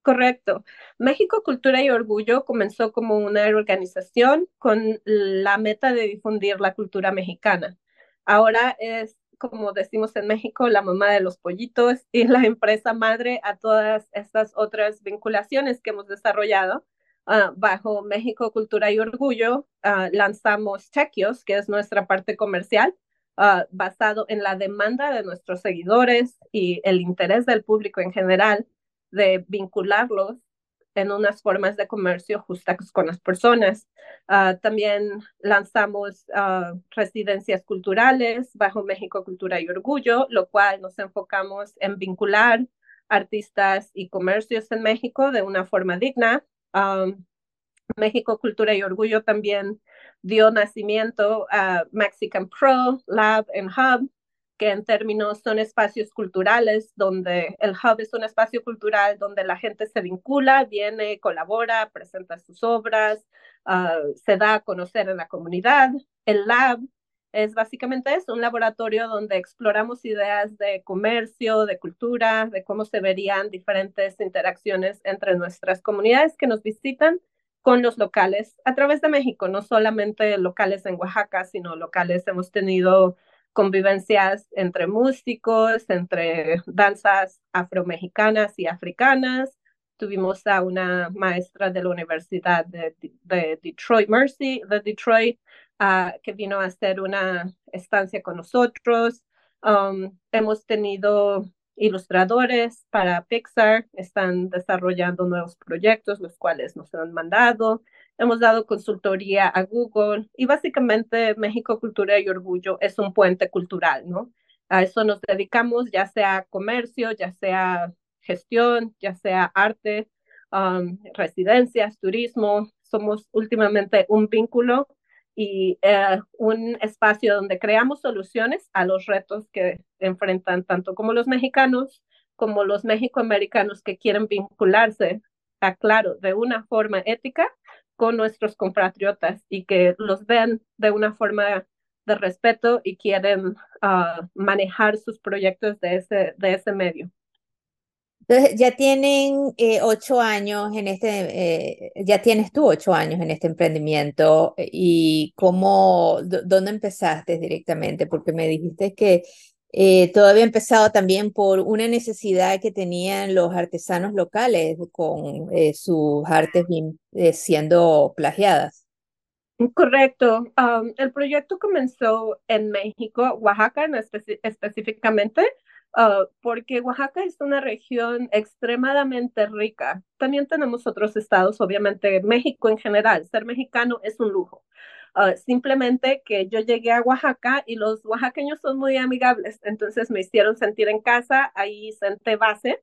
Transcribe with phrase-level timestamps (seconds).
[0.02, 0.64] Correcto.
[0.98, 7.10] México Cultura y Orgullo comenzó como una organización con la meta de difundir la cultura
[7.10, 7.78] mexicana.
[8.26, 13.40] Ahora es, como decimos en México, la mamá de los pollitos y la empresa madre
[13.44, 16.84] a todas estas otras vinculaciones que hemos desarrollado.
[17.26, 22.94] Uh, bajo México Cultura y Orgullo uh, lanzamos Chequios, que es nuestra parte comercial,
[23.36, 28.66] uh, basado en la demanda de nuestros seguidores y el interés del público en general
[29.10, 30.36] de vincularlos
[30.94, 33.88] en unas formas de comercio justas con las personas.
[34.28, 41.74] Uh, también lanzamos uh, residencias culturales bajo México Cultura y Orgullo, lo cual nos enfocamos
[41.80, 42.66] en vincular
[43.08, 46.44] artistas y comercios en México de una forma digna.
[46.72, 47.24] Um,
[47.96, 49.80] México Cultura y Orgullo también
[50.22, 54.10] dio nacimiento a Mexican Pro Lab and Hub,
[54.56, 59.56] que en términos son espacios culturales, donde el hub es un espacio cultural donde la
[59.56, 63.26] gente se vincula, viene, colabora, presenta sus obras,
[63.66, 65.90] uh, se da a conocer en la comunidad.
[66.24, 66.78] El lab
[67.32, 73.00] es básicamente eso, un laboratorio donde exploramos ideas de comercio, de cultura, de cómo se
[73.00, 77.20] verían diferentes interacciones entre nuestras comunidades que nos visitan
[77.64, 82.50] con los locales a través de México, no solamente locales en Oaxaca, sino locales hemos
[82.50, 83.16] tenido
[83.54, 89.58] convivencias entre músicos, entre danzas afromexicanas y africanas.
[89.96, 95.40] Tuvimos a una maestra de la Universidad de, de Detroit Mercy, de Detroit,
[95.80, 99.24] uh, que vino a hacer una estancia con nosotros.
[99.62, 101.46] Um, hemos tenido
[101.76, 107.82] ilustradores para Pixar, están desarrollando nuevos proyectos, los cuales nos han mandado
[108.18, 114.08] hemos dado consultoría a Google y básicamente México Cultura y Orgullo es un puente cultural,
[114.08, 114.30] ¿no?
[114.68, 120.08] A eso nos dedicamos, ya sea comercio, ya sea gestión, ya sea arte,
[120.50, 122.68] um, residencias, turismo.
[122.82, 124.88] Somos últimamente un vínculo
[125.36, 131.26] y eh, un espacio donde creamos soluciones a los retos que enfrentan tanto como los
[131.26, 132.02] mexicanos
[132.36, 135.22] como los mexicoamericanos que quieren vincularse,
[135.60, 137.48] a, claro, de una forma ética
[137.96, 141.66] con nuestros compatriotas y que los ven de una forma
[142.06, 147.10] de respeto y quieren uh, manejar sus proyectos de ese, de ese medio.
[148.26, 153.30] Entonces, ya tienen eh, ocho años en este, eh, ya tienes tú ocho años en
[153.30, 158.06] este emprendimiento y cómo, ¿dónde empezaste directamente?
[158.06, 159.22] Porque me dijiste que
[159.76, 165.74] eh, todo había empezado también por una necesidad que tenían los artesanos locales con eh,
[165.74, 166.64] sus artes
[167.10, 168.86] eh, siendo plagiadas.
[169.74, 170.44] Correcto.
[170.96, 173.88] el proyecto comenzó en México, Oaxaca
[174.44, 175.42] específicamente,
[175.96, 180.02] uh, porque Oaxaca es una región extremadamente rica.
[180.18, 183.26] También tenemos otros estados, obviamente México en general.
[183.26, 184.64] Ser mexicano es un lujo.
[185.16, 190.20] Ah, simplemente que yo llegué a Oaxaca y los oaxaqueños son muy amigables, entonces me
[190.20, 192.82] hicieron sentir en casa, ahí senté base,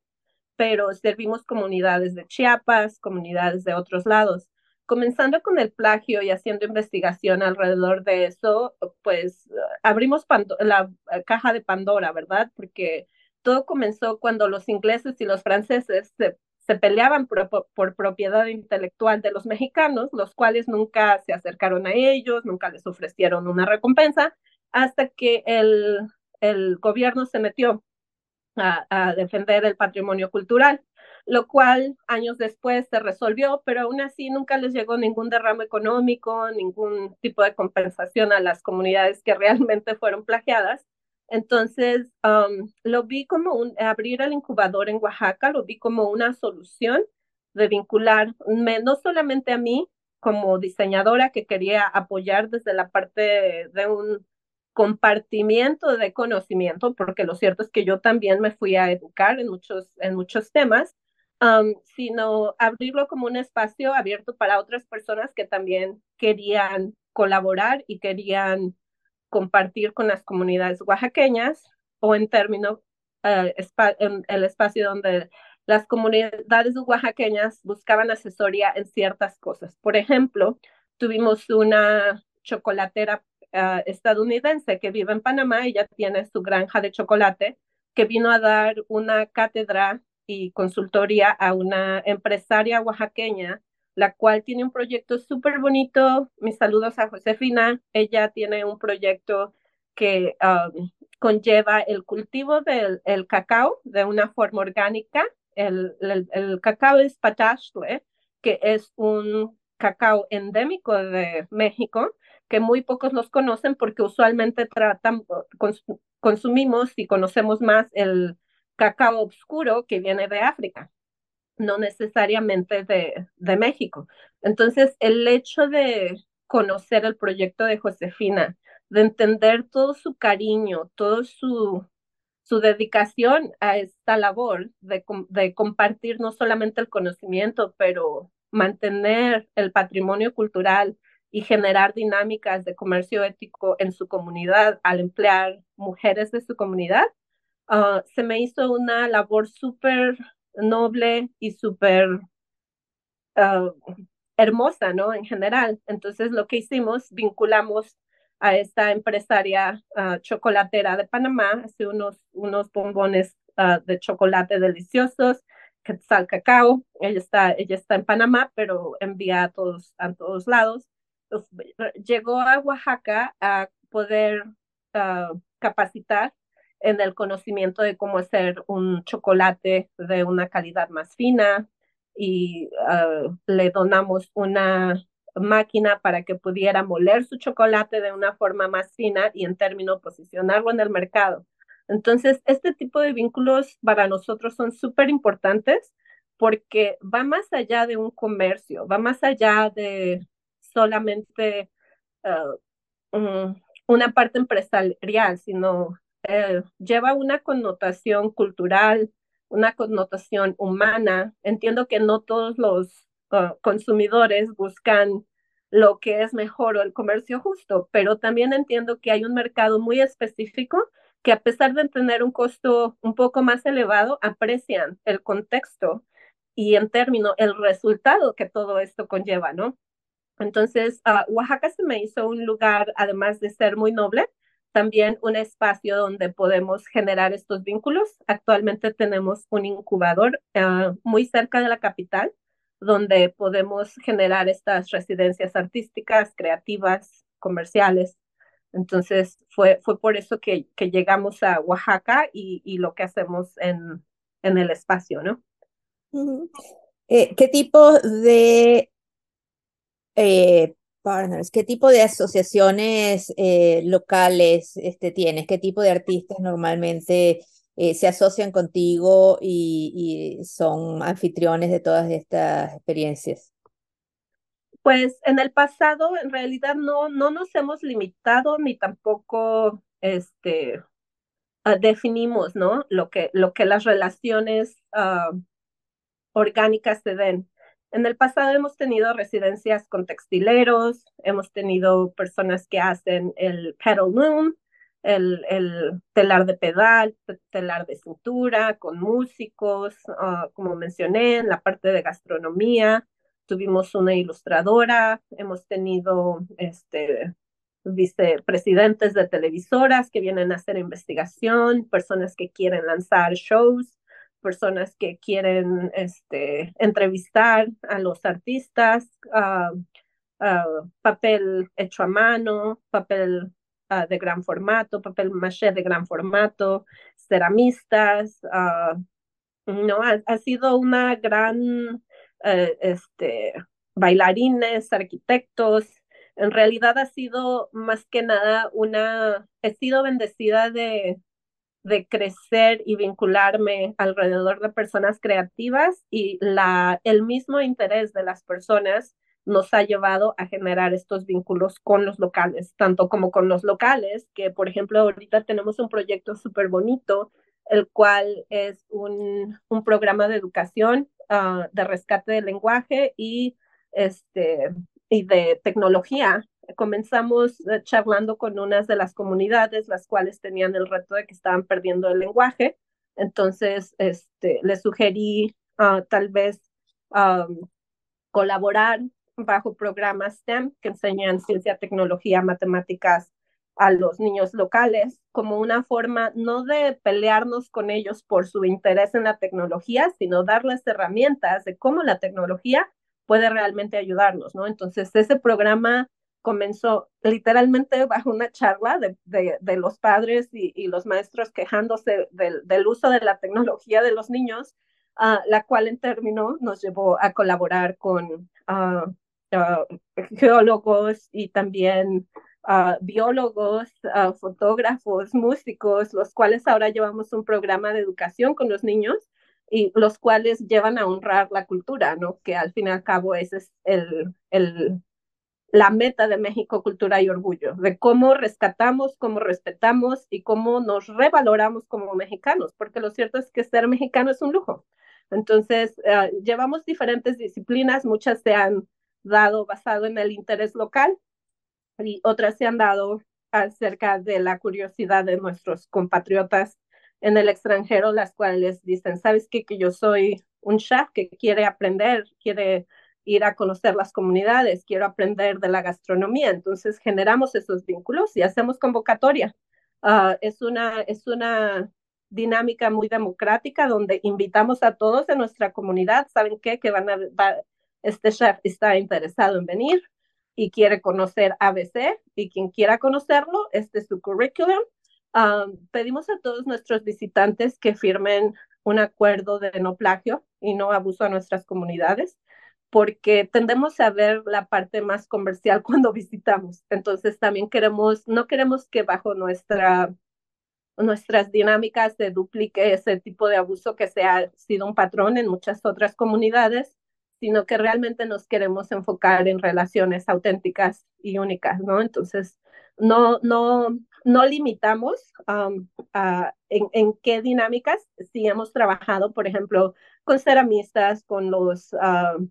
[0.56, 4.48] pero servimos comunidades de Chiapas, comunidades de otros lados.
[4.86, 9.50] Comenzando con el plagio y haciendo investigación alrededor de eso, pues
[9.84, 10.26] abrimos
[10.60, 12.52] la eh, caja de Pandora, ¿verdad?
[12.56, 13.08] Porque
[13.42, 19.46] todo comenzó cuando los ingleses y los franceses se peleaban por, propiedad intelectual de los
[19.46, 24.36] mexicanos, los cuales nunca se acercaron a ellos, nunca les ofrecieron una recompensa,
[24.72, 26.10] hasta que el,
[26.80, 27.84] gobierno se metió
[28.56, 30.82] a defender el patrimonio cultural
[31.26, 36.50] lo cual años después se resolvió, pero aún así nunca les llegó ningún derramo económico,
[36.52, 40.86] ningún tipo de compensación a las comunidades que realmente fueron plagiadas.
[41.30, 47.04] Entonces, um, lo vi como abrir el incubador en Oaxaca, lo vi como una solución
[47.54, 53.88] de vincular no solamente a mí como diseñadora que quería apoyar desde la parte de
[53.88, 54.26] un
[54.74, 59.50] compartimiento de conocimiento, porque lo cierto es que yo también me fui a educar en
[59.50, 60.96] muchos, en muchos temas,
[61.96, 68.76] sino abrirlo como un espacio abierto para otras personas que también querían colaborar y querían
[69.30, 71.64] compartir con las comunidades oaxaqueñas
[72.00, 72.80] o en términos,
[73.24, 73.50] uh,
[74.00, 75.30] en el espacio donde
[75.66, 79.78] las comunidades oaxaqueñas buscaban asesoría en ciertas cosas.
[79.82, 80.60] Por ejemplo,
[80.98, 87.58] tuvimos una chocolatera uh, estadounidense que vive en Panamá, ella tiene su granja de chocolate,
[87.96, 90.02] que vino a dar una cátedra
[90.32, 93.62] y consultoría a una empresaria oaxaqueña,
[93.96, 96.32] la cual tiene un proyecto súper bonito.
[96.38, 97.82] Mis saludos a Josefina.
[97.92, 99.54] Ella tiene un proyecto
[99.94, 105.26] que um, conlleva el cultivo del el cacao de una forma orgánica.
[105.56, 108.04] El, el, cacao es patachtle,
[108.42, 112.16] que es un cacao endémico de México,
[112.48, 115.26] que muy pocos los conocen porque usualmente tratan,
[116.22, 118.38] consumimos y conocemos más el
[118.82, 120.92] cacao oscuro que viene de África,
[121.58, 124.08] no necesariamente de, de México.
[124.42, 128.58] Entonces, el hecho de conocer el proyecto de Josefina,
[128.90, 131.86] de entender todo su cariño, todo su,
[132.42, 139.72] su dedicación a esta labor de, de, compartir no solamente el conocimiento, pero mantener el
[139.72, 140.98] patrimonio cultural
[141.30, 147.06] y generar dinámicas de comercio ético en su comunidad al emplear mujeres de su comunidad,
[147.74, 150.18] Ah, se me hizo una labor súper
[150.56, 152.20] noble y súper
[153.36, 153.72] ah,
[154.38, 155.14] hermosa, ¿no?
[155.14, 155.80] En general.
[155.88, 157.98] Entonces, lo que hicimos, vinculamos
[158.42, 163.38] a esta empresaria ah, chocolatera de Panamá, hace unos, unos bombones
[163.86, 165.42] de chocolate deliciosos,
[165.84, 166.84] que Quetzal Cacao.
[167.00, 170.90] Ella está, ella está en Panamá, pero envía a todos, a todos lados.
[172.04, 174.46] llegó a Oaxaca a poder
[175.60, 176.34] capacitar
[176.82, 181.68] en el conocimiento de cómo hacer un chocolate de una calidad más fina
[182.16, 188.68] y ah, le donamos una máquina para que pudiera moler su chocolate de una forma
[188.68, 191.46] más fina y en términos posicionarlo en el mercado.
[191.88, 195.94] Entonces, este tipo de vínculos para nosotros son súper importantes
[196.38, 200.28] porque va más allá de un comercio, va más allá de
[200.60, 201.70] solamente
[202.24, 202.56] ah,
[203.88, 209.12] una parte empresarial, sino eh, lleva una connotación cultural,
[209.50, 211.34] una connotación humana.
[211.44, 215.26] Entiendo que no todos los uh, consumidores buscan
[215.72, 219.80] lo que es mejor o el comercio justo, pero también entiendo que hay un mercado
[219.80, 220.90] muy específico
[221.24, 226.04] que a pesar de tener un costo un poco más elevado, aprecian el contexto
[226.56, 229.78] y en términos el resultado que todo esto conlleva, ¿no?
[230.40, 234.30] Entonces, uh, Oaxaca se me hizo un lugar, además de ser muy noble,
[234.72, 238.10] también un espacio donde podemos generar estos vínculos.
[238.28, 242.34] Actualmente tenemos un incubador uh, muy cerca de la capital
[242.80, 248.18] donde podemos generar estas residencias artísticas, creativas, comerciales.
[248.74, 253.58] Entonces fue, fue por eso que, que llegamos a Oaxaca y, y, lo que hacemos
[253.58, 254.04] en,
[254.42, 255.44] en el espacio, ¿no?
[257.08, 258.90] eh, ¿Qué tipo de
[260.16, 261.52] eh, partners?
[261.52, 265.48] ¿Qué tipo de asociaciones eh, locales este, tienes?
[265.48, 267.42] ¿Qué tipo de artistas normalmente
[267.76, 273.54] eh, se asocian contigo y, y, son anfitriones de todas estas experiencias?
[274.82, 280.84] Pues en el pasado, en realidad, no, no nos hemos limitado ni tampoco este,
[281.66, 282.86] uh, definimos ¿no?
[282.90, 285.40] lo, que, lo que las relaciones uh,
[286.34, 287.48] orgánicas se den.
[287.92, 294.14] En el pasado hemos tenido residencias con textileros, hemos tenido personas que hacen el pedal
[294.14, 294.56] loom,
[295.04, 297.18] el, el telar de pedal,
[297.50, 303.08] telar de cintura, con músicos, uh, como mencioné, en la parte de gastronomía.
[303.46, 307.36] Tuvimos una ilustradora, hemos tenido este,
[307.84, 314.01] vicepresidentes de televisoras que vienen a hacer investigación, personas que quieren lanzar shows
[314.42, 319.78] personas que quieren este, entrevistar a los artistas, uh,
[320.44, 323.52] uh, papel hecho a mano, papel
[323.90, 328.42] uh, de gran formato, papel maché de gran formato, ceramistas.
[329.66, 332.04] no, ha, ha, sido una gran,
[332.44, 333.54] eh, este,
[333.96, 335.86] bailarines, arquitectos.
[336.36, 341.20] En realidad ha sido más que nada una, he sido bendecida de,
[341.84, 348.44] de crecer y vincularme alrededor de personas creativas y la, el mismo interés de las
[348.44, 353.64] personas nos ha llevado a generar estos vínculos con los locales, tanto como con los
[353.64, 357.32] locales, que por ejemplo ahorita tenemos un proyecto súper bonito,
[357.66, 363.58] el cual es un, un programa de educación uh, de rescate del lenguaje y,
[363.94, 364.70] este,
[365.10, 370.88] y de tecnología comenzamos eh, charlando con unas de las comunidades, las cuales tenían el
[370.88, 372.78] reto de que estaban perdiendo el lenguaje.
[373.16, 376.62] Entonces, este, les sugerí uh, tal vez
[377.10, 377.68] um,
[378.32, 379.02] colaborar
[379.36, 383.32] bajo programas STEM que enseñan ciencia, tecnología, matemáticas
[383.76, 389.16] a los niños locales como una forma no de pelearnos con ellos por su interés
[389.16, 392.92] en la tecnología, sino darles herramientas de cómo la tecnología
[393.26, 394.68] puede realmente ayudarnos, ¿no?
[394.68, 396.10] Entonces, ese programa
[396.42, 402.88] comenzó literalmente bajo una charla de, de, los padres y, y, los maestros quejándose del,
[402.88, 404.76] uso de la tecnología de los niños,
[405.20, 412.28] uh, la cual en término nos llevó a colaborar con uh, uh, geólogos y también
[413.02, 413.90] biólogos,
[414.40, 419.18] fotógrafos, músicos, los cuales ahora llevamos un programa de educación con los niños
[419.72, 422.40] y los cuales llevan a honrar la cultura, ¿no?
[422.44, 425.02] Que al fin y al cabo ese es el, el
[425.72, 431.08] la meta de México Cultura y Orgullo, de cómo rescatamos, cómo respetamos y cómo nos
[431.08, 434.86] revaloramos como mexicanos, porque lo cierto es que ser mexicano es un lujo.
[435.32, 438.88] Entonces, uh, llevamos diferentes disciplinas, muchas se han
[439.24, 441.18] dado basado en el interés local
[442.00, 446.78] y otras se han dado acerca de la curiosidad de nuestros compatriotas
[447.22, 449.64] en el extranjero, las cuales dicen, ¿sabes qué?
[449.64, 452.88] Que yo soy un chef que quiere aprender, quiere
[453.26, 456.50] ir a conocer las comunidades, quiero aprender de la gastronomía.
[456.50, 459.56] Entonces generamos esos vínculos y hacemos convocatoria.
[460.02, 461.92] Uh, es, una, es una
[462.30, 466.28] dinámica muy democrática donde invitamos a todos de nuestra comunidad.
[466.34, 466.80] ¿Saben qué?
[466.80, 467.58] Que van a, va,
[468.02, 470.02] este chef está interesado en venir
[470.56, 474.80] y quiere conocer ABC y quien quiera conocerlo, este es su currículum.
[475.34, 478.54] Um, pedimos a todos nuestros visitantes que firmen
[478.84, 482.38] un acuerdo de no plagio y no abuso a nuestras comunidades
[482.92, 486.84] porque tendemos a ver la parte más comercial cuando visitamos.
[486.90, 490.14] Entonces también queremos, no queremos que bajo nuestra,
[490.98, 495.48] nuestras dinámicas se duplique ese tipo de abuso que se ha sido un patrón en
[495.48, 496.98] muchas otras comunidades,
[497.40, 502.02] sino que realmente nos queremos enfocar en relaciones auténticas y únicas, ¿no?
[502.02, 502.60] Entonces,
[502.98, 509.96] no, no, no limitamos um, a, en, en, qué dinámicas, si hemos trabajado, por ejemplo,
[510.26, 511.94] con ceramistas, con los...
[511.94, 512.48] Uh,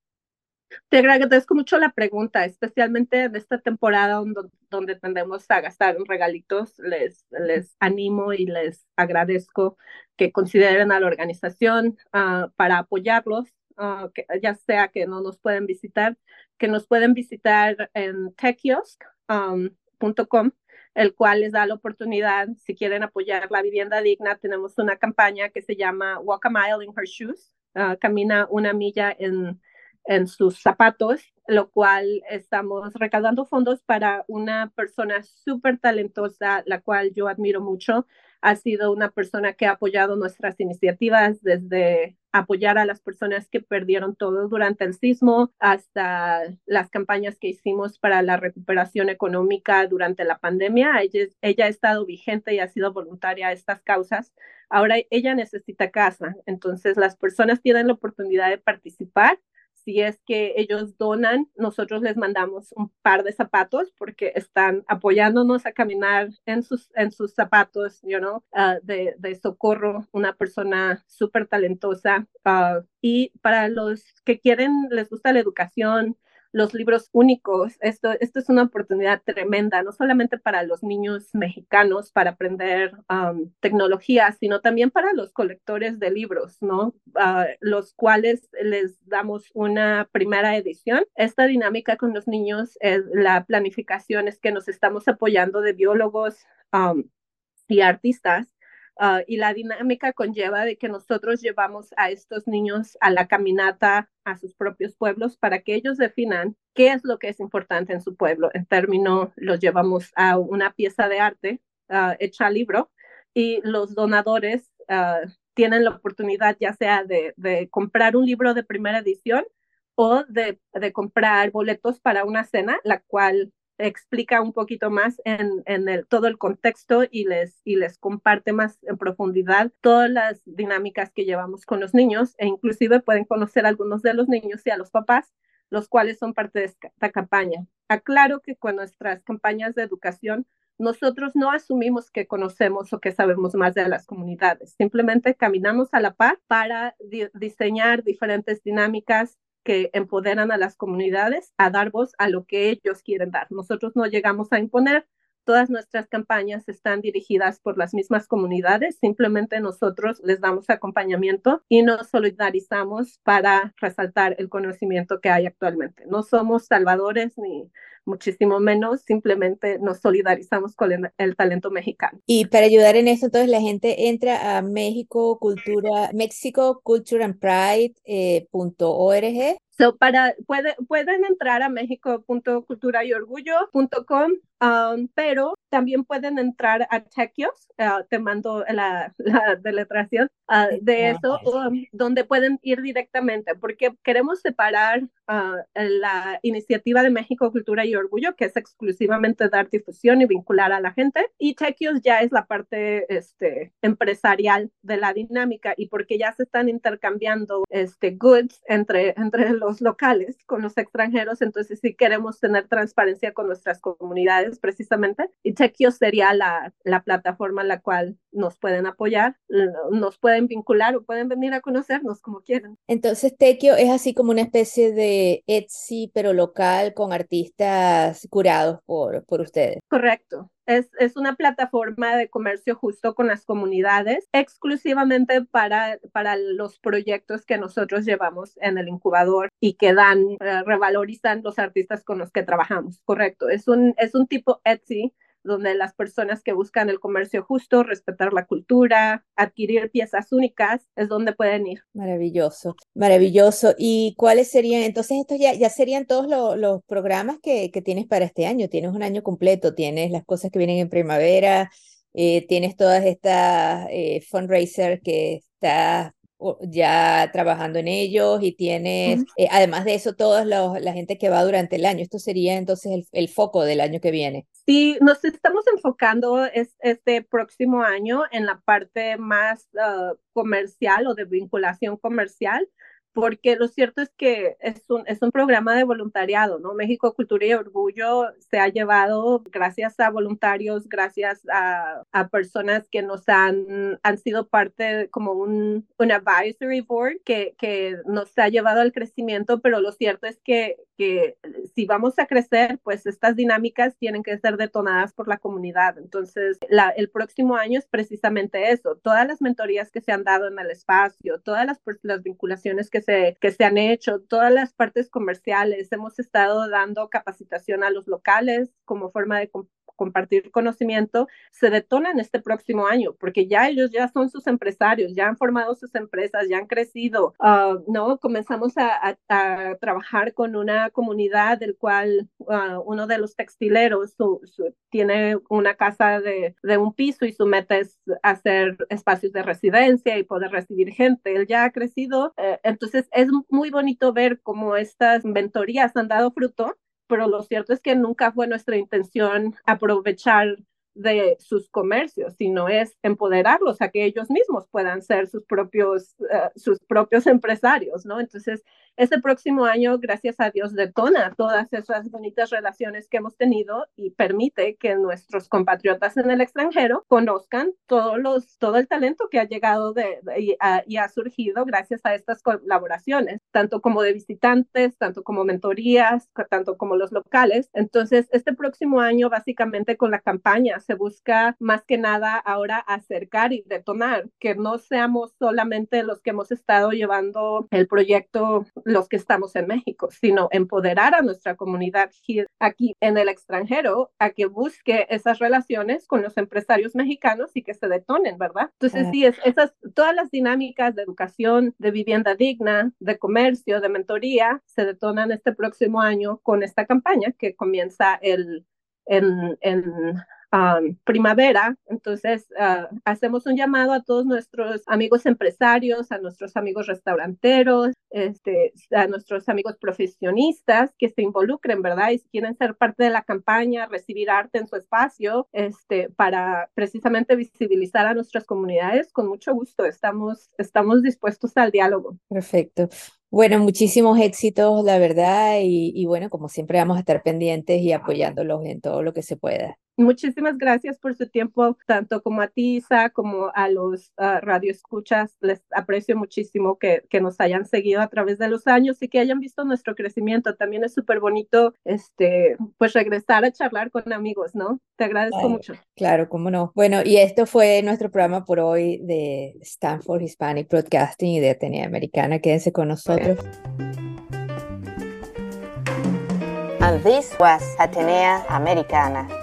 [0.89, 4.21] Te agradezco mucho la pregunta, especialmente en esta temporada
[4.69, 6.77] donde, tendemos a gastar regalitos.
[6.79, 9.77] Les, les animo y les agradezco
[10.15, 13.47] que consideren a la organización uh, para apoyarlos,
[14.13, 16.17] que, ya sea que no nos pueden visitar,
[16.57, 19.69] que nos pueden visitar en techkiosk.com.
[20.47, 20.51] Um,
[20.95, 25.49] el cual les da la oportunidad, si quieren apoyar la vivienda digna, tenemos una campaña
[25.49, 29.59] que se llama Walk a Mile in Her Shoes, uh, camina una milla en,
[30.05, 37.13] en sus zapatos, lo cual estamos recaudando fondos para una persona súper talentosa, la cual
[37.13, 38.05] yo admiro mucho.
[38.41, 43.61] Ha sido una persona que ha apoyado nuestras iniciativas desde apoyar a las personas que
[43.61, 50.25] perdieron todo durante el sismo hasta las campañas que hicimos para la recuperación económica durante
[50.25, 50.93] la pandemia.
[51.41, 54.33] Ella, ha estado vigente y ha sido voluntaria a estas causas.
[54.69, 59.39] Ahora ella necesita casa, entonces las personas tienen la oportunidad de participar
[59.83, 65.65] si es que ellos donan, nosotros les mandamos un par de zapatos porque están apoyándonos
[65.65, 71.47] a caminar en sus, en sus zapatos, you know, uh, de, socorro, una persona súper
[71.47, 72.27] talentosa.
[72.45, 76.17] Uh, y para los que quieren, les gusta la educación,
[76.53, 77.73] los libros únicos.
[77.81, 83.51] Esto, esto es una oportunidad tremenda, no solamente para los niños mexicanos para aprender um,
[83.59, 86.93] tecnología, sino también para los colectores de libros, ¿no?
[87.15, 91.03] Uh, los cuales les damos una primera edición.
[91.15, 96.37] Esta dinámica con los niños es la planificación, es que nos estamos apoyando de biólogos
[96.71, 97.03] um,
[97.67, 98.53] y artistas
[98.99, 104.11] Uh, y la dinámica conlleva de que nosotros llevamos a estos niños a la caminata
[104.23, 108.01] a sus propios pueblos para que ellos definan qué es lo que es importante en
[108.01, 108.51] su pueblo.
[108.53, 112.91] En término, los llevamos a una pieza de arte uh, hecha libro
[113.33, 117.33] y los donadores uh, tienen la oportunidad ya sea de,
[117.71, 119.43] comprar un libro de primera edición
[119.95, 120.59] o de
[120.91, 126.27] comprar boletos para una cena, la cual explica un poquito más en, en el, todo
[126.27, 131.65] el contexto y les, y les comparte más en profundidad todas las dinámicas que llevamos
[131.65, 134.91] con los niños e inclusive pueden conocer a algunos de los niños y a los
[134.91, 135.33] papás,
[135.69, 137.65] los cuales son parte de esta campaña.
[137.87, 140.45] Aclaro que con nuestras campañas de educación
[140.77, 145.99] nosotros no asumimos que conocemos o que sabemos más de las comunidades, simplemente caminamos a
[145.99, 152.13] la par para di diseñar diferentes dinámicas que empoderan a las comunidades a dar voz
[152.17, 153.47] a lo que ellos quieren dar.
[153.51, 155.07] Nosotros no llegamos a imponer,
[155.43, 161.83] todas nuestras campañas están dirigidas por las mismas comunidades, simplemente nosotros les damos acompañamiento y
[161.83, 166.05] nos solidarizamos para resaltar el conocimiento que hay actualmente.
[166.07, 167.69] No somos salvadores ni
[168.05, 172.19] muchísimo menos, simplemente nos solidarizamos con el, talento mexicano.
[172.25, 177.39] Y para ayudar en eso, entonces la gente entra a México Cultura, México Culture and
[177.39, 178.47] Pride eh,
[179.75, 184.31] So, para, puede, pueden entrar a mexico.culturayorgullo.com,
[184.63, 191.09] um, pero también pueden entrar a Techios, uh, te mando la, la deletración uh, de
[191.09, 197.85] eso, um, donde pueden ir directamente, porque queremos separar uh, la iniciativa de México Cultura
[197.85, 202.21] y Orgullo, que es exclusivamente dar difusión y vincular a la gente, y Techios ya
[202.21, 208.11] es la parte este, empresarial de la dinámica, y porque ya se están intercambiando este,
[208.11, 213.79] goods entre, entre los locales con los extranjeros, entonces sí queremos tener transparencia con nuestras
[213.81, 219.37] comunidades precisamente y Chequio sería la, la plataforma en la cual nos pueden apoyar,
[219.91, 222.77] nos pueden vincular o pueden venir a conocernos como quieran.
[222.87, 229.23] Entonces Tequio es así como una especie de Etsy pero local con artistas curados por,
[229.25, 229.79] por ustedes.
[229.87, 230.49] Correcto.
[230.65, 237.45] Es, es, una plataforma de comercio justo con las comunidades, exclusivamente para, para los proyectos
[237.45, 242.31] que nosotros llevamos en el incubador y que dan, eh, revalorizan los artistas con los
[242.31, 243.01] que trabajamos.
[243.03, 243.49] Correcto.
[243.49, 248.33] Es un, es un tipo Etsy donde las personas que buscan el comercio justo, respetar
[248.33, 251.81] la cultura, adquirir piezas únicas, es donde pueden ir.
[251.93, 253.73] Maravilloso, maravilloso.
[253.77, 256.27] ¿Y cuáles serían, entonces estos ya, ya serían todos
[256.57, 258.69] los programas que, que, tienes para este año?
[258.69, 261.69] Tienes un año completo, tienes las cosas que vienen en primavera,
[262.13, 266.13] eh, tienes todas estas eh, fundraisers que estás
[266.61, 271.43] ya trabajando en ellos y tienes, eh, además de eso, toda la gente que va
[271.43, 272.01] durante el año.
[272.01, 274.47] Esto sería entonces el, el foco del año que viene.
[274.65, 281.15] Sí, nos estamos enfocando es, este próximo año en la parte más uh, comercial o
[281.15, 282.67] de vinculación comercial
[283.13, 286.73] porque lo cierto es que es un, es un programa de voluntariado, ¿no?
[286.73, 293.03] México Cultura y Orgullo se ha llevado gracias a voluntarios, gracias a, a personas que
[293.03, 298.81] nos han, han sido parte como un, un advisory board que, que nos ha llevado
[298.81, 301.37] al crecimiento, pero lo cierto es que, que
[301.75, 305.97] si vamos a crecer, pues estas dinámicas tienen que ser detonadas por la comunidad.
[305.99, 310.47] Entonces, la, el próximo año es precisamente eso, todas las mentorías que se han dado
[310.47, 314.73] en el espacio, todas las, las vinculaciones que se, que se han hecho, todas las
[314.73, 315.91] partes comerciales.
[315.91, 319.49] Hemos estado dando capacitación a los locales como forma de
[319.95, 325.27] compartir conocimiento, se detonan este próximo año, porque ya ellos ya son sus empresarios, ya
[325.27, 328.17] han formado sus empresas, ya han crecido, uh, ¿no?
[328.19, 329.17] Comenzamos a,
[329.79, 334.15] trabajar con una comunidad del cual uh, uno de los textileros
[334.89, 340.17] tiene una casa de, de, un piso y su meta es hacer espacios de residencia
[340.17, 341.35] y poder recibir gente.
[341.35, 346.31] Él ya ha crecido, eh, entonces es muy bonito ver cómo estas mentorías han dado
[346.31, 346.75] fruto
[347.07, 350.57] pero lo cierto es que nunca fue nuestra intención aprovechar
[350.95, 356.49] de sus comercios, sino es empoderarlos a que ellos mismos puedan ser sus propios, uh,
[356.55, 358.19] sus propios empresarios, ¿no?
[358.19, 358.63] Entonces,
[358.95, 364.11] este próximo año, gracias a Dios, detona todas esas bonitas relaciones que hemos tenido y
[364.11, 369.47] permite que nuestros compatriotas en el extranjero conozcan todos los, todo el talento que ha
[369.47, 369.95] llegado
[370.35, 376.77] y ha surgido gracias a estas colaboraciones, tanto como de visitantes, tanto como mentorías, tanto
[376.77, 377.71] como los locales.
[377.73, 383.53] Entonces, este próximo año, básicamente con la campaña, se busca más que nada ahora acercar
[383.53, 389.15] y detonar, que no seamos solamente los que hemos estado llevando el proyecto, los que
[389.15, 392.11] estamos en México, sino empoderar a nuestra comunidad
[392.59, 397.73] aquí en el extranjero a que busque esas relaciones con los empresarios mexicanos y que
[397.73, 398.69] se detonen, ¿verdad?
[398.79, 403.89] Entonces, sí, es, esas, todas las dinámicas de educación, de vivienda digna, de comercio, de
[403.89, 408.65] mentoría, se detonan este próximo año con esta campaña que comienza el,
[409.05, 409.83] en, en
[410.53, 411.75] Um, primavera.
[411.87, 418.71] Entonces, uh, hacemos un llamado a todos nuestros amigos empresarios, a nuestros amigos restauranteros, este,
[418.91, 422.11] a nuestros amigos profesionistas que se involucren, ¿verdad?
[422.11, 426.69] Y si quieren ser parte de la campaña, recibir arte en su espacio, este, para
[426.75, 432.19] precisamente visibilizar a nuestras comunidades, con mucho gusto estamos, estamos dispuestos al diálogo.
[432.29, 432.89] Perfecto.
[433.31, 437.91] Bueno, muchísimos éxitos, la verdad, y, y, bueno, como siempre vamos a estar pendientes y
[437.91, 439.79] apoyándolos en todo lo que se pueda.
[439.95, 445.37] Muchísimas gracias por su tiempo, tanto como a ti, Isa, como a los uh, radioescuchas.
[445.39, 449.19] Les aprecio muchísimo que, que, nos hayan seguido a través de los años y que
[449.19, 450.55] hayan visto nuestro crecimiento.
[450.55, 454.79] También es súper bonito, este, pues regresar a charlar con amigos, ¿no?
[454.95, 455.73] Te agradezco claro, mucho.
[455.95, 456.71] Claro, cómo no.
[456.73, 461.85] Bueno, y esto fue nuestro programa por hoy de Stanford Hispanic Broadcasting y de Atenea
[461.85, 462.39] Americana.
[462.39, 463.37] Quédense con nosotros.
[466.79, 469.42] And this was Atenea Americana.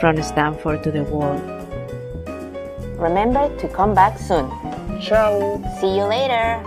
[0.00, 1.42] From Stanford to the world.
[2.96, 4.48] Remember to come back soon.
[4.98, 5.60] Ciao.
[5.78, 6.64] See you later.